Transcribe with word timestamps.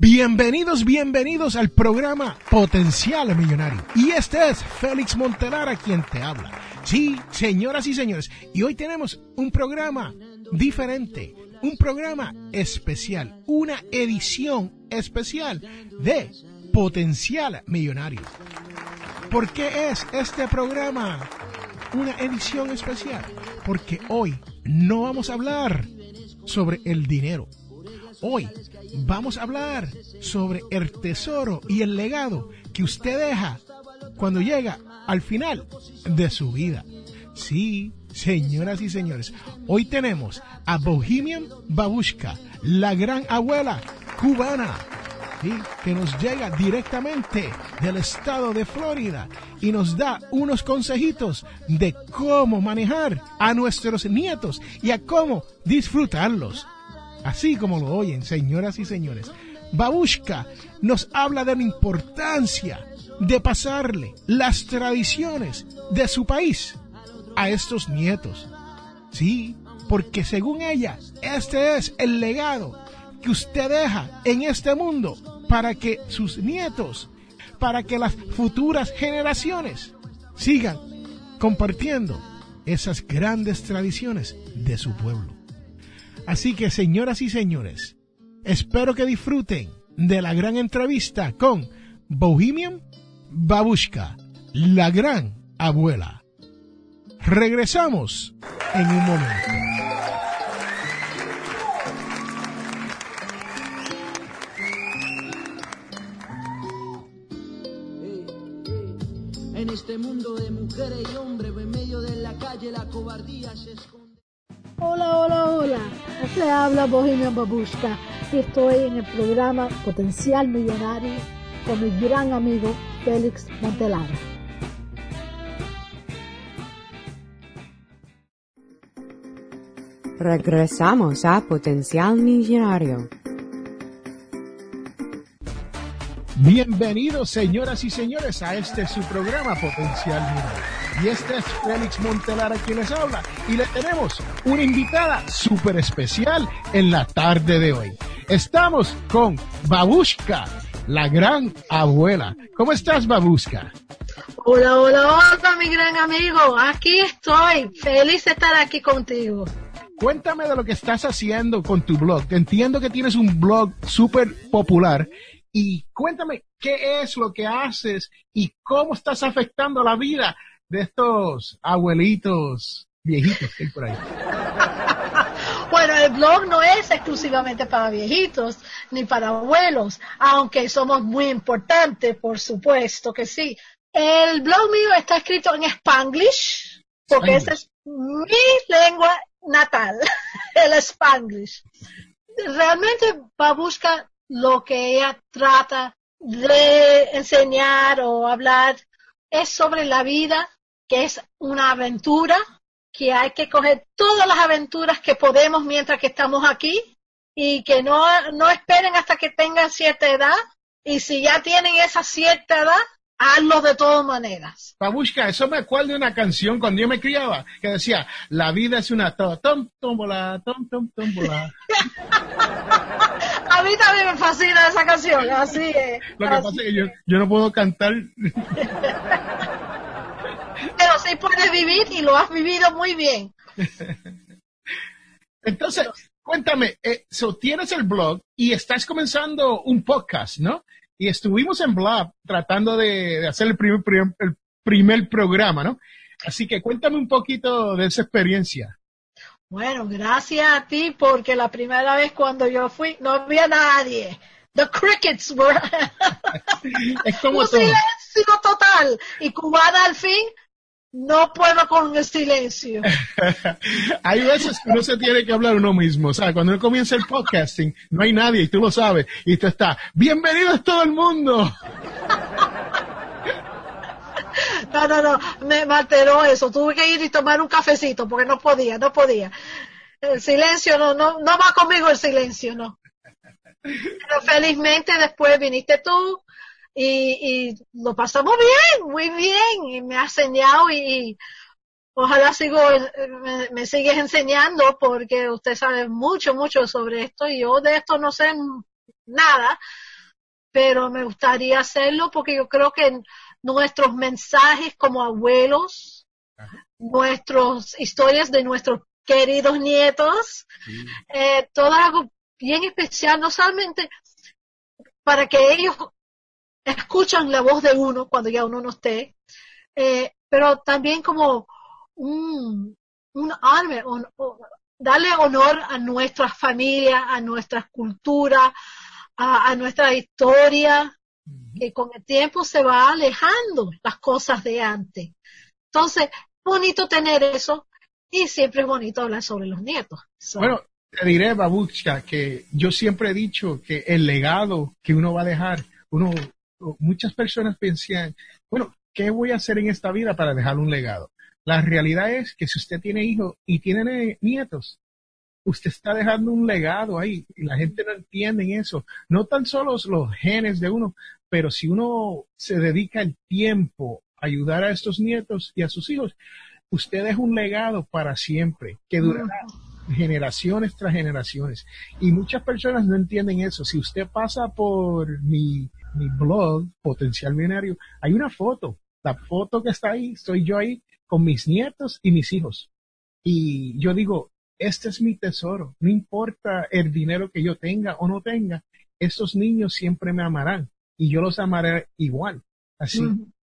Bienvenidos, 0.00 0.86
bienvenidos 0.86 1.56
al 1.56 1.68
programa 1.68 2.38
Potencial 2.48 3.36
Millonario. 3.36 3.84
Y 3.94 4.12
este 4.12 4.48
es 4.48 4.64
Félix 4.64 5.14
Montelara 5.14 5.76
quien 5.76 6.02
te 6.10 6.22
habla. 6.22 6.50
Sí, 6.84 7.16
señoras 7.30 7.86
y 7.86 7.92
señores, 7.92 8.30
y 8.54 8.62
hoy 8.62 8.74
tenemos 8.74 9.20
un 9.36 9.50
programa 9.50 10.14
diferente, 10.52 11.34
un 11.60 11.76
programa 11.76 12.34
especial, 12.50 13.42
una 13.44 13.84
edición 13.92 14.72
especial 14.88 15.60
de 16.00 16.30
Potencial 16.72 17.62
Millonario. 17.66 18.22
¿Por 19.30 19.52
qué 19.52 19.90
es 19.90 20.06
este 20.14 20.48
programa 20.48 21.28
una 21.92 22.12
edición 22.12 22.70
especial? 22.70 23.22
Porque 23.66 24.00
hoy 24.08 24.34
no 24.64 25.02
vamos 25.02 25.28
a 25.28 25.34
hablar 25.34 25.86
sobre 26.46 26.80
el 26.86 27.06
dinero. 27.06 27.48
Hoy 28.22 28.48
vamos 28.94 29.36
a 29.36 29.42
hablar 29.42 29.88
sobre 30.20 30.60
el 30.70 30.90
tesoro 30.92 31.60
y 31.68 31.82
el 31.82 31.96
legado 31.96 32.50
que 32.72 32.82
usted 32.82 33.18
deja 33.18 33.58
cuando 34.16 34.40
llega 34.40 34.78
al 35.06 35.22
final 35.22 35.66
de 36.04 36.30
su 36.30 36.52
vida. 36.52 36.84
Sí, 37.34 37.92
señoras 38.12 38.80
y 38.80 38.90
señores, 38.90 39.32
hoy 39.66 39.84
tenemos 39.84 40.42
a 40.66 40.78
Bohemian 40.78 41.46
Babushka, 41.68 42.36
la 42.62 42.94
gran 42.94 43.24
abuela 43.28 43.80
cubana, 44.20 44.76
que 45.82 45.94
nos 45.94 46.18
llega 46.18 46.50
directamente 46.50 47.50
del 47.80 47.96
estado 47.96 48.52
de 48.52 48.66
Florida 48.66 49.28
y 49.60 49.72
nos 49.72 49.96
da 49.96 50.20
unos 50.30 50.62
consejitos 50.62 51.46
de 51.66 51.94
cómo 52.10 52.60
manejar 52.60 53.22
a 53.38 53.54
nuestros 53.54 54.04
nietos 54.04 54.60
y 54.82 54.90
a 54.90 54.98
cómo 54.98 55.42
disfrutarlos. 55.64 56.66
Así 57.24 57.56
como 57.56 57.78
lo 57.78 57.94
oyen, 57.94 58.22
señoras 58.22 58.78
y 58.78 58.84
señores. 58.84 59.30
Babushka 59.72 60.46
nos 60.80 61.08
habla 61.12 61.44
de 61.44 61.56
la 61.56 61.62
importancia 61.62 62.86
de 63.20 63.40
pasarle 63.40 64.14
las 64.26 64.64
tradiciones 64.66 65.66
de 65.90 66.08
su 66.08 66.24
país 66.24 66.74
a 67.36 67.48
estos 67.48 67.88
nietos. 67.88 68.48
Sí, 69.10 69.56
porque 69.88 70.24
según 70.24 70.62
ella, 70.62 70.98
este 71.22 71.76
es 71.76 71.94
el 71.98 72.20
legado 72.20 72.78
que 73.22 73.30
usted 73.30 73.68
deja 73.68 74.22
en 74.24 74.42
este 74.42 74.74
mundo 74.74 75.16
para 75.48 75.74
que 75.74 76.00
sus 76.08 76.38
nietos, 76.38 77.10
para 77.58 77.82
que 77.82 77.98
las 77.98 78.14
futuras 78.14 78.92
generaciones 78.96 79.92
sigan 80.36 80.78
compartiendo 81.38 82.20
esas 82.66 83.06
grandes 83.06 83.62
tradiciones 83.62 84.36
de 84.54 84.78
su 84.78 84.92
pueblo. 84.92 85.39
Así 86.30 86.54
que, 86.54 86.70
señoras 86.70 87.22
y 87.22 87.28
señores, 87.28 87.96
espero 88.44 88.94
que 88.94 89.04
disfruten 89.04 89.68
de 89.96 90.22
la 90.22 90.32
gran 90.32 90.56
entrevista 90.56 91.32
con 91.32 91.68
Bohemian 92.08 92.82
Babushka, 93.32 94.16
la 94.52 94.92
gran 94.92 95.34
abuela. 95.58 96.24
Regresamos 97.18 98.36
en 98.74 98.86
un 98.86 99.06
momento. 99.06 99.50
En 109.56 109.68
este 109.68 109.98
mundo 109.98 110.36
de 110.36 110.50
mujeres 110.52 111.08
y 111.12 111.16
hombres, 111.16 111.50
en 111.58 111.70
medio 111.72 112.00
de 112.00 112.14
la 112.22 112.38
calle 112.38 112.70
la 112.70 112.88
cobardía 112.88 113.56
se 113.56 113.72
esconde. 113.72 114.09
Hola, 115.12 115.50
hola, 115.50 115.50
hola. 115.50 115.78
Se 116.34 116.48
habla 116.48 116.86
Bohemian 116.86 117.34
Babushka 117.34 117.98
y 118.32 118.38
estoy 118.38 118.76
en 118.76 118.98
el 118.98 119.04
programa 119.06 119.68
Potencial 119.84 120.46
Millonario 120.46 121.14
con 121.66 121.82
mi 121.82 121.90
gran 122.00 122.32
amigo 122.32 122.72
Félix 123.04 123.48
Montelara. 123.60 124.06
Regresamos 130.20 131.24
a 131.24 131.40
Potencial 131.40 132.16
Millonario. 132.16 133.19
Bienvenidos, 136.42 137.28
señoras 137.28 137.84
y 137.84 137.90
señores, 137.90 138.42
a 138.42 138.54
este 138.54 138.88
su 138.88 139.02
programa 139.02 139.54
Potencial 139.56 140.22
Millonario. 140.22 140.64
Y 141.02 141.08
este 141.08 141.36
es 141.36 141.44
Félix 141.62 142.00
Montelara 142.00 142.56
quien 142.64 142.78
les 142.78 142.90
habla. 142.90 143.20
Y 143.46 143.58
le 143.58 143.66
tenemos 143.66 144.22
una 144.46 144.62
invitada 144.62 145.22
súper 145.28 145.76
especial 145.76 146.48
en 146.72 146.90
la 146.90 147.04
tarde 147.04 147.58
de 147.58 147.74
hoy. 147.74 147.92
Estamos 148.26 148.96
con 149.12 149.36
Babushka, 149.68 150.46
la 150.86 151.08
gran 151.08 151.52
abuela. 151.68 152.34
¿Cómo 152.56 152.72
estás, 152.72 153.06
Babushka? 153.06 153.70
Hola, 154.36 154.80
hola, 154.80 155.08
hola, 155.08 155.56
mi 155.58 155.68
gran 155.68 155.94
amigo. 155.94 156.58
Aquí 156.58 157.00
estoy. 157.00 157.70
Feliz 157.82 158.24
de 158.24 158.30
estar 158.30 158.54
aquí 158.54 158.80
contigo. 158.80 159.44
Cuéntame 159.98 160.48
de 160.48 160.56
lo 160.56 160.64
que 160.64 160.72
estás 160.72 161.04
haciendo 161.04 161.62
con 161.62 161.82
tu 161.82 161.98
blog. 161.98 162.24
Entiendo 162.30 162.80
que 162.80 162.88
tienes 162.88 163.14
un 163.14 163.38
blog 163.38 163.72
súper 163.86 164.34
popular. 164.50 165.06
Y 165.52 165.84
cuéntame 165.92 166.44
qué 166.58 167.02
es 167.02 167.16
lo 167.16 167.32
que 167.32 167.46
haces 167.46 168.10
y 168.32 168.52
cómo 168.62 168.94
estás 168.94 169.22
afectando 169.22 169.82
la 169.82 169.96
vida 169.96 170.36
de 170.68 170.82
estos 170.82 171.58
abuelitos 171.62 172.86
viejitos 173.02 173.54
que 173.56 173.64
hay 173.64 173.70
por 173.70 173.84
ahí. 173.84 173.96
Bueno, 175.70 175.94
el 175.94 176.12
blog 176.12 176.46
no 176.48 176.62
es 176.62 176.90
exclusivamente 176.90 177.64
para 177.64 177.90
viejitos 177.90 178.58
ni 178.90 179.04
para 179.04 179.28
abuelos, 179.28 180.00
aunque 180.18 180.68
somos 180.68 181.02
muy 181.02 181.26
importantes, 181.26 182.16
por 182.16 182.40
supuesto 182.40 183.12
que 183.12 183.24
sí. 183.24 183.56
El 183.92 184.42
blog 184.42 184.70
mío 184.70 184.92
está 184.96 185.18
escrito 185.18 185.54
en 185.54 185.64
Spanglish, 185.64 186.82
porque 187.06 187.36
esa 187.36 187.52
es 187.52 187.70
mi 187.84 188.26
lengua 188.68 189.16
natal, 189.42 189.96
el 190.54 190.72
Spanglish. 190.74 191.62
Realmente 192.46 193.20
va 193.40 193.50
a 193.50 193.54
buscar 193.54 194.08
lo 194.30 194.64
que 194.64 194.96
ella 194.96 195.20
trata 195.32 195.96
de 196.20 197.02
enseñar 197.14 198.00
o 198.00 198.28
hablar 198.28 198.76
es 199.28 199.48
sobre 199.48 199.84
la 199.84 200.04
vida, 200.04 200.48
que 200.88 201.04
es 201.04 201.20
una 201.38 201.72
aventura, 201.72 202.38
que 202.92 203.12
hay 203.12 203.32
que 203.32 203.50
coger 203.50 203.88
todas 203.96 204.28
las 204.28 204.38
aventuras 204.38 205.00
que 205.00 205.16
podemos 205.16 205.64
mientras 205.64 205.98
que 205.98 206.06
estamos 206.06 206.48
aquí 206.48 206.96
y 207.34 207.64
que 207.64 207.82
no, 207.82 208.04
no 208.32 208.48
esperen 208.48 208.94
hasta 208.94 209.16
que 209.16 209.30
tengan 209.30 209.70
cierta 209.70 210.08
edad. 210.08 210.36
Y 210.84 211.00
si 211.00 211.22
ya 211.22 211.42
tienen 211.42 211.74
esa 211.76 212.04
cierta 212.04 212.60
edad, 212.60 212.82
hazlo 213.20 213.60
de 213.60 213.74
todas 213.74 214.04
maneras. 214.04 214.74
Babushka, 214.80 215.28
eso 215.28 215.46
me 215.46 215.58
acuerdo 215.58 215.88
de 215.88 215.96
una 215.96 216.14
canción 216.14 216.58
cuando 216.58 216.80
yo 216.80 216.88
me 216.88 216.98
criaba 216.98 217.44
que 217.60 217.68
decía, 217.68 218.06
la 218.30 218.50
vida 218.50 218.78
es 218.78 218.90
una 218.90 219.14
to 219.14 219.38
tom 219.38 219.68
tómbola, 219.78 220.40
tom 220.44 220.66
tom 220.68 220.88
tómbola. 220.94 221.52
A 223.50 223.62
mí 223.62 223.72
también 223.76 224.06
me 224.06 224.16
fascina 224.16 224.68
esa 224.68 224.86
canción, 224.86 225.28
así 225.30 225.64
es. 225.64 226.00
Lo 226.18 226.28
que 226.28 226.34
así 226.34 226.42
pasa 226.42 226.56
es 226.56 226.62
que 226.62 226.72
yo, 226.72 226.86
yo 227.06 227.18
no 227.18 227.28
puedo 227.28 227.52
cantar. 227.52 227.92
Pero 230.76 230.98
sí 231.04 231.16
puedes 231.16 231.52
vivir 231.52 231.88
y 231.90 232.00
lo 232.00 232.16
has 232.16 232.30
vivido 232.30 232.70
muy 232.72 232.94
bien. 232.94 233.34
Entonces, 235.42 235.88
cuéntame, 236.22 236.78
eh, 236.82 237.04
so, 237.10 237.36
tienes 237.36 237.72
el 237.72 237.82
blog 237.82 238.20
y 238.34 238.52
estás 238.52 238.86
comenzando 238.86 239.60
un 239.62 239.84
podcast, 239.84 240.38
¿no? 240.38 240.64
Y 241.00 241.08
estuvimos 241.08 241.58
en 241.62 241.74
Blab 241.74 242.12
tratando 242.26 242.76
de, 242.76 243.26
hacer 243.26 243.46
el 243.46 243.56
primer, 243.56 243.82
el 244.18 244.36
primer 244.62 245.08
programa, 245.08 245.64
¿no? 245.64 245.78
Así 246.26 246.46
que 246.46 246.60
cuéntame 246.60 246.98
un 246.98 247.08
poquito 247.08 247.74
de 247.74 247.86
esa 247.86 248.02
experiencia. 248.02 248.78
Bueno, 249.48 249.88
gracias 249.88 250.46
a 250.46 250.66
ti 250.68 250.94
porque 250.96 251.34
la 251.34 251.50
primera 251.50 251.96
vez 251.96 252.12
cuando 252.12 252.46
yo 252.46 252.68
fui 252.68 252.98
no 253.00 253.12
había 253.12 253.48
nadie. 253.48 254.20
The 254.52 254.68
crickets 254.68 255.30
were 255.30 255.58
es 257.06 257.18
como 257.20 257.38
un 257.38 257.46
silencio 257.46 258.38
total 258.42 258.98
y 259.20 259.32
cubana 259.32 259.86
al 259.86 259.94
fin 259.94 260.26
no 260.92 261.32
puedo 261.32 261.68
con 261.68 261.96
el 261.96 262.04
silencio. 262.04 262.82
hay 264.02 264.20
veces 264.22 264.58
que 264.62 264.70
uno 264.70 264.82
se 264.82 264.96
tiene 264.96 265.24
que 265.24 265.32
hablar 265.32 265.56
uno 265.56 265.72
mismo. 265.72 266.08
O 266.08 266.14
sea, 266.14 266.32
cuando 266.32 266.52
uno 266.52 266.60
comienza 266.60 266.96
el 266.96 267.04
podcasting, 267.06 267.74
no 267.90 268.02
hay 268.02 268.12
nadie 268.12 268.42
y 268.42 268.48
tú 268.48 268.60
lo 268.60 268.70
sabes. 268.70 269.06
Y 269.24 269.36
tú 269.36 269.46
estás, 269.46 269.76
bienvenidos 269.94 270.64
todo 270.64 270.82
el 270.82 270.92
mundo. 270.92 271.52
No, 274.72 274.86
no, 274.86 275.02
no, 275.02 275.18
me, 275.40 275.62
alteró 275.74 276.24
eso. 276.24 276.50
Tuve 276.50 276.74
que 276.74 276.88
ir 276.88 277.02
y 277.02 277.10
tomar 277.10 277.40
un 277.40 277.48
cafecito 277.48 278.08
porque 278.08 278.26
no 278.26 278.38
podía, 278.38 278.78
no 278.78 278.92
podía. 278.92 279.30
El 280.00 280.20
silencio, 280.20 280.78
no, 280.78 280.94
no, 280.94 281.18
no 281.18 281.32
va 281.38 281.52
conmigo 281.54 281.90
el 281.90 281.98
silencio, 281.98 282.54
no. 282.54 282.78
Pero 283.60 284.22
felizmente 284.22 284.96
después 284.96 285.38
viniste 285.38 285.82
tú 285.84 286.22
y, 286.74 287.50
y 287.50 287.56
lo 287.72 287.94
pasamos 287.94 288.34
bien, 288.38 288.90
muy 288.90 289.10
bien. 289.10 289.64
Y 289.68 289.82
me 289.82 289.96
has 289.96 290.16
enseñado 290.18 290.70
y, 290.70 291.18
ojalá 291.94 292.32
sigo, 292.32 292.58
me, 293.22 293.50
me, 293.50 293.66
sigues 293.66 293.96
enseñando 293.98 294.78
porque 294.78 295.30
usted 295.30 295.54
sabe 295.54 295.88
mucho, 295.88 296.34
mucho 296.34 296.66
sobre 296.66 297.04
esto 297.04 297.28
y 297.28 297.40
yo 297.40 297.60
de 297.60 297.76
esto 297.76 297.98
no 297.98 298.12
sé 298.12 298.32
nada, 299.06 299.58
pero 300.52 300.90
me 300.90 301.04
gustaría 301.04 301.60
hacerlo 301.60 302.10
porque 302.10 302.36
yo 302.36 302.48
creo 302.48 302.72
que 302.72 303.00
nuestros 303.42 303.94
mensajes 303.94 304.74
como 304.76 305.02
abuelos, 305.02 306.06
nuestras 306.78 307.78
historias 307.78 308.30
de 308.30 308.44
nuestros 308.44 308.80
queridos 309.04 309.58
nietos, 309.58 310.46
eh, 311.12 311.48
todo 311.52 311.72
algo 311.72 312.10
bien 312.38 312.64
especial, 312.64 313.20
no 313.20 313.30
solamente 313.30 313.88
para 315.02 315.26
que 315.26 315.52
ellos 315.52 315.76
escuchan 316.70 317.30
la 317.30 317.40
voz 317.40 317.62
de 317.62 317.72
uno 317.72 318.08
cuando 318.08 318.28
ya 318.30 318.44
uno 318.44 318.60
no 318.60 318.70
esté, 318.70 319.16
eh, 319.76 320.12
pero 320.28 320.58
también 320.58 321.02
como 321.02 321.46
un, 321.94 322.76
un 323.14 323.32
darle 324.78 325.12
honor 325.18 325.60
a 325.68 325.78
nuestra 325.78 326.28
familia, 326.28 327.04
a 327.08 327.20
nuestra 327.20 327.68
cultura, 327.70 328.52
a 329.16 329.54
nuestra 329.54 329.92
historia, 329.92 330.98
que 331.54 331.72
con 331.72 331.90
el 331.94 332.04
tiempo 332.04 332.44
se 332.44 332.62
va 332.62 332.90
alejando 332.90 333.70
las 333.82 333.98
cosas 333.98 334.42
de 334.42 334.62
antes. 334.62 335.10
Entonces, 335.72 336.08
bonito 336.44 336.88
tener 336.88 337.22
eso 337.22 337.66
y 338.10 338.28
siempre 338.28 338.62
es 338.62 338.66
bonito 338.66 339.02
hablar 339.02 339.22
sobre 339.22 339.46
los 339.46 339.62
nietos. 339.62 340.00
Bueno, 340.34 340.62
te 340.90 341.06
diré, 341.06 341.34
Babuchka, 341.34 342.02
que 342.02 342.46
yo 342.52 342.72
siempre 342.72 343.10
he 343.10 343.14
dicho 343.14 343.60
que 343.62 343.84
el 343.86 344.06
legado 344.06 344.74
que 344.82 344.94
uno 344.94 345.12
va 345.12 345.22
a 345.22 345.26
dejar, 345.26 345.64
uno, 345.90 346.10
muchas 346.78 347.14
personas 347.14 347.58
piensan, 347.58 348.14
bueno, 348.50 348.74
¿qué 348.92 349.10
voy 349.10 349.30
a 349.30 349.36
hacer 349.36 349.58
en 349.58 349.70
esta 349.70 349.92
vida 349.92 350.14
para 350.14 350.34
dejar 350.34 350.58
un 350.58 350.70
legado? 350.70 351.10
La 351.44 351.62
realidad 351.62 352.12
es 352.12 352.34
que 352.34 352.46
si 352.46 352.58
usted 352.58 352.80
tiene 352.80 353.04
hijos 353.04 353.34
y 353.46 353.60
tiene 353.60 354.18
nietos, 354.20 354.78
usted 355.44 355.70
está 355.70 355.94
dejando 355.94 356.32
un 356.32 356.46
legado 356.46 356.98
ahí 356.98 357.26
y 357.34 357.44
la 357.44 357.56
gente 357.56 357.84
no 357.84 357.92
entiende 357.92 358.54
eso. 358.56 358.84
No 359.08 359.24
tan 359.24 359.46
solo 359.46 359.76
los 359.88 360.14
genes 360.16 360.60
de 360.60 360.70
uno, 360.70 360.94
pero 361.28 361.50
si 361.50 361.68
uno 361.68 362.24
se 362.36 362.58
dedica 362.58 363.00
el 363.00 363.16
tiempo 363.28 364.02
a 364.20 364.26
ayudar 364.26 364.64
a 364.64 364.70
estos 364.70 365.00
nietos 365.00 365.52
y 365.54 365.62
a 365.62 365.68
sus 365.68 365.88
hijos, 365.90 366.14
usted 366.70 367.04
deja 367.04 367.20
un 367.20 367.34
legado 367.34 367.86
para 367.90 368.16
siempre 368.16 368.78
que 368.88 369.00
durará 369.00 369.46
generaciones 369.94 370.76
tras 370.76 370.92
generaciones. 370.92 371.66
Y 372.00 372.12
muchas 372.12 372.42
personas 372.42 372.86
no 372.86 372.96
entienden 372.96 373.40
eso. 373.40 373.64
Si 373.64 373.78
usted 373.78 374.06
pasa 374.06 374.48
por 374.48 375.22
mi, 375.22 375.70
mi 375.94 376.08
blog, 376.08 376.68
Potencial 376.82 377.34
Binario, 377.34 377.76
hay 378.00 378.12
una 378.12 378.30
foto. 378.30 378.78
La 379.02 379.14
foto 379.14 379.62
que 379.62 379.70
está 379.70 379.92
ahí, 379.92 380.12
estoy 380.12 380.44
yo 380.44 380.58
ahí 380.58 380.82
con 381.06 381.24
mis 381.24 381.48
nietos 381.48 381.98
y 382.02 382.12
mis 382.12 382.32
hijos. 382.32 382.70
Y 383.24 383.78
yo 383.78 383.94
digo, 383.94 384.30
este 384.58 384.90
es 384.90 385.00
mi 385.00 385.16
tesoro. 385.16 385.74
No 385.80 385.88
importa 385.88 386.68
el 386.70 386.92
dinero 386.92 387.30
que 387.30 387.42
yo 387.42 387.56
tenga 387.56 387.96
o 387.96 388.06
no 388.06 388.20
tenga, 388.20 388.62
estos 388.98 389.34
niños 389.34 389.74
siempre 389.74 390.12
me 390.12 390.22
amarán 390.22 390.70
y 390.96 391.10
yo 391.10 391.22
los 391.22 391.38
amaré 391.38 391.88
igual. 391.96 392.42
Así, 392.78 393.02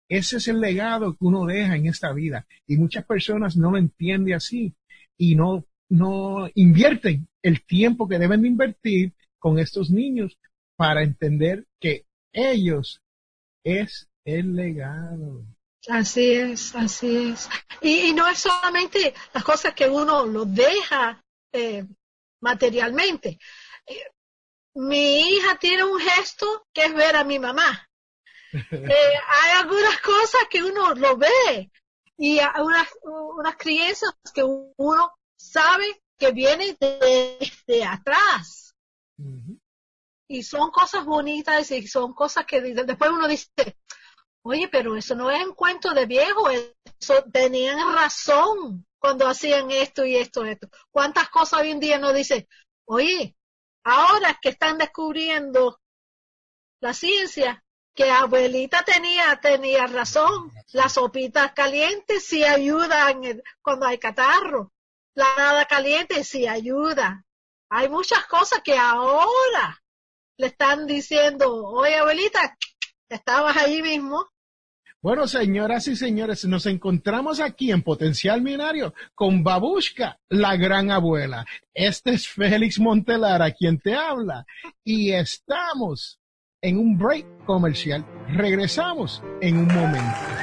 ese 0.09 0.37
es 0.37 0.47
el 0.47 0.59
legado 0.59 1.13
que 1.13 1.25
uno 1.25 1.45
deja 1.45 1.75
en 1.75 1.87
esta 1.87 2.11
vida 2.13 2.45
y 2.67 2.77
muchas 2.77 3.05
personas 3.05 3.55
no 3.55 3.71
lo 3.71 3.77
entienden 3.77 4.35
así 4.35 4.75
y 5.17 5.35
no, 5.35 5.65
no 5.89 6.49
invierten 6.55 7.27
el 7.41 7.63
tiempo 7.63 8.07
que 8.07 8.19
deben 8.19 8.41
de 8.41 8.47
invertir 8.47 9.13
con 9.39 9.59
estos 9.59 9.89
niños 9.89 10.37
para 10.75 11.03
entender 11.03 11.65
que 11.79 12.05
ellos 12.33 13.01
es 13.63 14.09
el 14.25 14.55
legado. 14.55 15.45
Así 15.89 16.33
es, 16.33 16.75
así 16.75 17.31
es. 17.31 17.49
Y, 17.81 18.13
no 18.13 18.27
es 18.27 18.39
solamente 18.39 19.13
las 19.33 19.43
cosas 19.43 19.73
que 19.73 19.87
uno 19.87 20.25
lo 20.25 20.45
deja 20.45 21.21
eh, 21.51 21.85
materialmente. 22.41 23.37
Eh, 23.85 24.11
mi 24.75 25.29
hija 25.29 25.57
tiene 25.59 25.83
un 25.83 25.99
gesto 25.99 26.65
que 26.73 26.85
es 26.85 26.93
ver 26.93 27.15
a 27.15 27.23
mi 27.23 27.39
mamá. 27.39 27.87
Eh, 28.71 29.13
hay 29.27 29.51
algunas 29.61 29.99
cosas 30.01 30.41
que 30.47 30.61
uno 30.61 30.93
lo 30.93 31.17
ve 31.17 31.71
y 32.17 32.37
hay 32.37 32.61
unas, 32.61 32.87
unas 33.01 33.55
creencias 33.57 34.13
que 34.31 34.43
uno 34.43 35.11
sabe 35.35 36.03
que 36.19 36.31
vienen 36.31 36.77
de, 36.79 37.83
atrás. 37.83 38.75
Y 40.33 40.41
son 40.41 40.71
cosas 40.71 41.05
bonitas 41.05 41.69
y 41.71 41.87
son 41.87 42.13
cosas 42.13 42.45
que 42.45 42.59
después 42.59 43.11
uno 43.11 43.27
dice, 43.27 43.49
Oye, 44.45 44.67
pero 44.67 44.97
eso 44.97 45.15
no 45.15 45.31
es 45.31 45.45
un 45.45 45.53
cuento 45.53 45.93
de 45.93 46.05
viejo, 46.05 46.49
eso 46.49 47.23
tenían 47.31 47.95
razón 47.95 48.85
cuando 48.99 49.27
hacían 49.27 49.71
esto 49.71 50.03
y 50.03 50.17
esto, 50.17 50.43
esto. 50.43 50.67
¿Cuántas 50.91 51.29
cosas 51.29 51.61
hoy 51.61 51.71
en 51.71 51.79
día 51.79 51.97
no 51.97 52.11
dice, 52.11 52.49
oye, 52.85 53.37
ahora 53.85 54.37
que 54.41 54.49
están 54.49 54.77
descubriendo 54.77 55.79
la 56.81 56.93
ciencia, 56.93 57.63
que 57.95 58.11
abuelita 58.11 58.83
tenía, 58.83 59.39
tenía 59.39 59.87
razón, 59.87 60.51
las 60.73 60.93
sopitas 60.93 61.53
calientes 61.53 62.25
sí 62.25 62.43
ayudan 62.43 63.21
cuando 63.61 63.85
hay 63.85 63.97
catarro, 63.97 64.73
la 65.13 65.35
nada 65.37 65.65
caliente 65.65 66.23
sí 66.25 66.47
ayuda. 66.47 67.23
Hay 67.69 67.87
muchas 67.87 68.25
cosas 68.25 68.61
que 68.61 68.77
ahora 68.77 69.82
le 70.43 70.49
están 70.49 70.85
diciendo, 70.85 71.55
oye 71.67 71.95
abuelita, 71.95 72.57
estabas 73.09 73.55
ahí 73.57 73.81
mismo 73.81 74.27
bueno, 75.03 75.27
señoras 75.27 75.89
y 75.89 75.97
señores, 75.97 76.45
nos 76.45 76.65
encontramos 76.65 77.41
aquí 77.41 77.71
en 77.71 77.81
Potencial 77.81 78.41
Minario 78.41 78.93
con 79.13 79.43
Babushka, 79.43 80.17
la 80.29 80.55
gran 80.55 80.91
abuela. 80.91 81.45
Este 81.73 82.11
es 82.11 82.25
Félix 82.25 82.79
Montelara 82.79 83.51
quien 83.51 83.79
te 83.79 83.95
habla 83.95 84.45
y 84.81 85.11
estamos 85.11 86.21
en 86.61 86.77
un 86.77 86.97
break 86.97 87.43
comercial. 87.45 88.05
Regresamos 88.29 89.21
en 89.41 89.57
un 89.57 89.67
momento. 89.67 90.42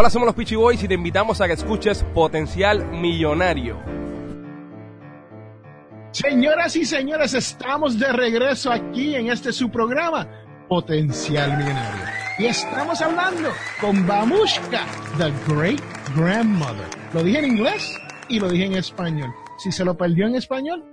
Hola, 0.00 0.10
somos 0.10 0.26
los 0.26 0.36
Peachy 0.36 0.54
Boys 0.54 0.80
y 0.84 0.86
te 0.86 0.94
invitamos 0.94 1.40
a 1.40 1.48
que 1.48 1.54
escuches 1.54 2.04
Potencial 2.14 2.86
Millonario 2.86 3.82
Señoras 6.12 6.76
y 6.76 6.84
señores, 6.84 7.34
estamos 7.34 7.98
de 7.98 8.12
regreso 8.12 8.70
aquí 8.70 9.16
en 9.16 9.28
este 9.28 9.52
su 9.52 9.68
programa, 9.72 10.28
Potencial 10.68 11.58
Millonario. 11.58 12.04
Y 12.38 12.46
estamos 12.46 13.02
hablando 13.02 13.50
con 13.80 14.06
Bamushka, 14.06 14.86
the 15.18 15.32
Great 15.52 15.82
Grandmother. 16.14 16.86
Lo 17.12 17.24
dije 17.24 17.40
en 17.40 17.56
inglés 17.56 17.98
y 18.28 18.38
lo 18.38 18.48
dije 18.48 18.66
en 18.66 18.74
español. 18.74 19.34
Si 19.58 19.72
se 19.72 19.84
lo 19.84 19.96
perdió 19.96 20.28
en 20.28 20.36
español, 20.36 20.84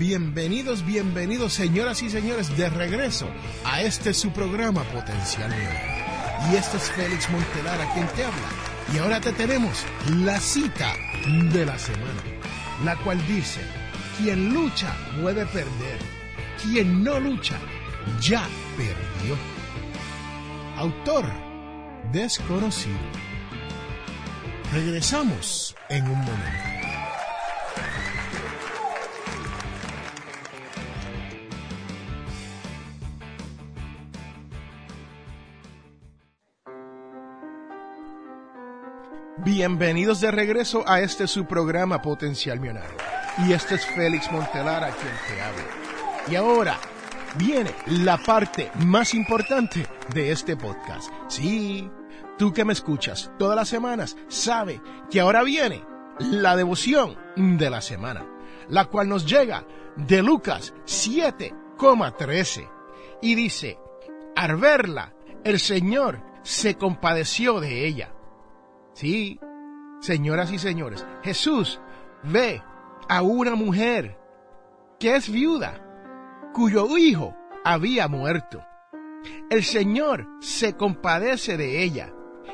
Bienvenidos, 0.00 0.86
bienvenidos, 0.86 1.52
señoras 1.52 2.02
y 2.02 2.08
señores, 2.08 2.56
de 2.56 2.70
regreso 2.70 3.26
a 3.66 3.82
este 3.82 4.14
su 4.14 4.30
programa 4.30 4.82
Potencial. 4.84 5.52
Y 6.50 6.56
este 6.56 6.78
es 6.78 6.90
Félix 6.92 7.28
Montelara 7.28 7.86
quien 7.92 8.06
te 8.08 8.24
habla. 8.24 8.48
Y 8.94 8.96
ahora 8.96 9.20
te 9.20 9.30
tenemos 9.34 9.84
la 10.24 10.40
cita 10.40 10.94
de 11.52 11.66
la 11.66 11.78
semana, 11.78 12.22
la 12.82 12.96
cual 12.96 13.18
dice, 13.26 13.60
quien 14.16 14.54
lucha 14.54 14.90
puede 15.20 15.44
perder, 15.44 15.98
quien 16.62 17.04
no 17.04 17.20
lucha 17.20 17.58
ya 18.22 18.48
perdió. 18.78 19.36
Autor 20.78 21.26
desconocido. 22.10 22.96
Regresamos 24.72 25.76
en 25.90 26.04
un 26.04 26.18
momento. 26.20 26.79
Bienvenidos 39.52 40.20
de 40.20 40.30
regreso 40.30 40.84
a 40.86 41.00
este 41.00 41.26
su 41.26 41.44
programa 41.44 42.00
Potencial 42.00 42.60
Millonario. 42.60 42.96
Y 43.44 43.52
este 43.52 43.74
es 43.74 43.84
Félix 43.84 44.30
Montelara 44.30 44.92
quien 44.92 45.12
te 45.26 45.42
habla. 45.42 45.64
Y 46.30 46.36
ahora 46.36 46.78
viene 47.34 47.72
la 47.86 48.16
parte 48.16 48.70
más 48.76 49.12
importante 49.12 49.88
de 50.14 50.30
este 50.30 50.56
podcast. 50.56 51.10
Sí, 51.26 51.90
tú 52.38 52.52
que 52.52 52.64
me 52.64 52.72
escuchas 52.72 53.32
todas 53.40 53.56
las 53.56 53.68
semanas, 53.68 54.16
sabe 54.28 54.80
que 55.10 55.18
ahora 55.18 55.42
viene 55.42 55.84
la 56.20 56.54
devoción 56.54 57.18
de 57.34 57.70
la 57.70 57.80
semana, 57.80 58.24
la 58.68 58.84
cual 58.84 59.08
nos 59.08 59.26
llega 59.26 59.64
de 59.96 60.22
Lucas 60.22 60.72
7,13 60.86 62.70
y 63.20 63.34
dice, 63.34 63.80
al 64.36 64.54
verla, 64.58 65.12
el 65.42 65.58
Señor 65.58 66.22
se 66.44 66.76
compadeció 66.76 67.58
de 67.58 67.84
ella. 67.84 68.14
Sí, 68.92 69.40
señoras 70.00 70.52
y 70.52 70.58
señores, 70.58 71.06
Jesús 71.22 71.80
ve 72.22 72.62
a 73.08 73.22
una 73.22 73.54
mujer 73.54 74.18
que 74.98 75.16
es 75.16 75.30
viuda, 75.30 75.80
cuyo 76.52 76.96
hijo 76.98 77.34
había 77.64 78.08
muerto. 78.08 78.64
El 79.50 79.64
Señor 79.64 80.26
se 80.40 80.76
compadece 80.76 81.56
de 81.56 81.82
ella 81.82 82.12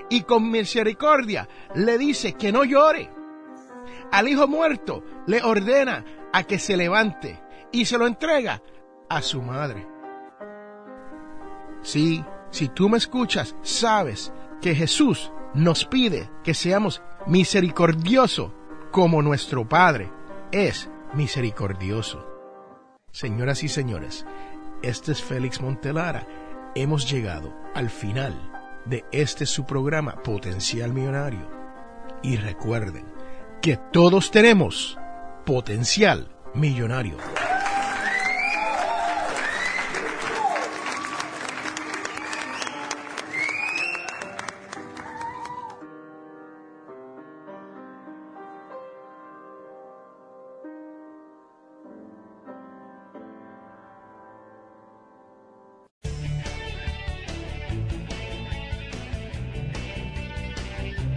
y 0.09 0.23
con 0.23 0.51
misericordia 0.51 1.49
le 1.75 1.99
dice 1.99 2.35
que 2.35 2.53
no 2.53 2.65
llore. 2.65 3.11
Al 4.13 4.29
hijo 4.29 4.47
muerto 4.47 5.03
le 5.27 5.43
ordena 5.43 6.05
a 6.33 6.45
que 6.45 6.59
se 6.59 6.77
levante 6.77 7.41
y 7.73 7.85
se 7.85 7.99
lo 7.99 8.07
entrega 8.07 8.63
a 9.09 9.23
su 9.23 9.43
madre. 9.43 9.87
Sí, 11.83 12.25
si 12.51 12.69
tú 12.69 12.89
me 12.89 12.99
escuchas, 12.99 13.55
sabes 13.63 14.33
que 14.61 14.75
Jesús 14.75 15.33
nos 15.57 15.87
pide 15.87 16.31
que 16.45 16.55
seamos 16.55 17.03
misericordiosos 17.27 18.53
como 18.93 19.23
nuestro 19.23 19.67
Padre 19.67 20.11
es 20.53 20.89
misericordioso. 21.15 22.25
Señoras 23.11 23.63
y 23.63 23.69
señores, 23.69 24.27
este 24.83 25.13
es 25.13 25.23
Félix 25.23 25.61
Montelara. 25.61 26.27
Hemos 26.75 27.11
llegado 27.11 27.55
al 27.75 27.89
final 27.89 28.35
de 28.85 29.05
este 29.13 29.47
su 29.47 29.65
programa 29.65 30.23
Potencial 30.23 30.93
Millonario. 30.93 31.51
Y 32.23 32.37
recuerden 32.37 33.07
que 33.63 33.79
todos 33.93 34.31
tenemos 34.31 34.99
potencial 35.47 36.29
millonario. 36.55 37.17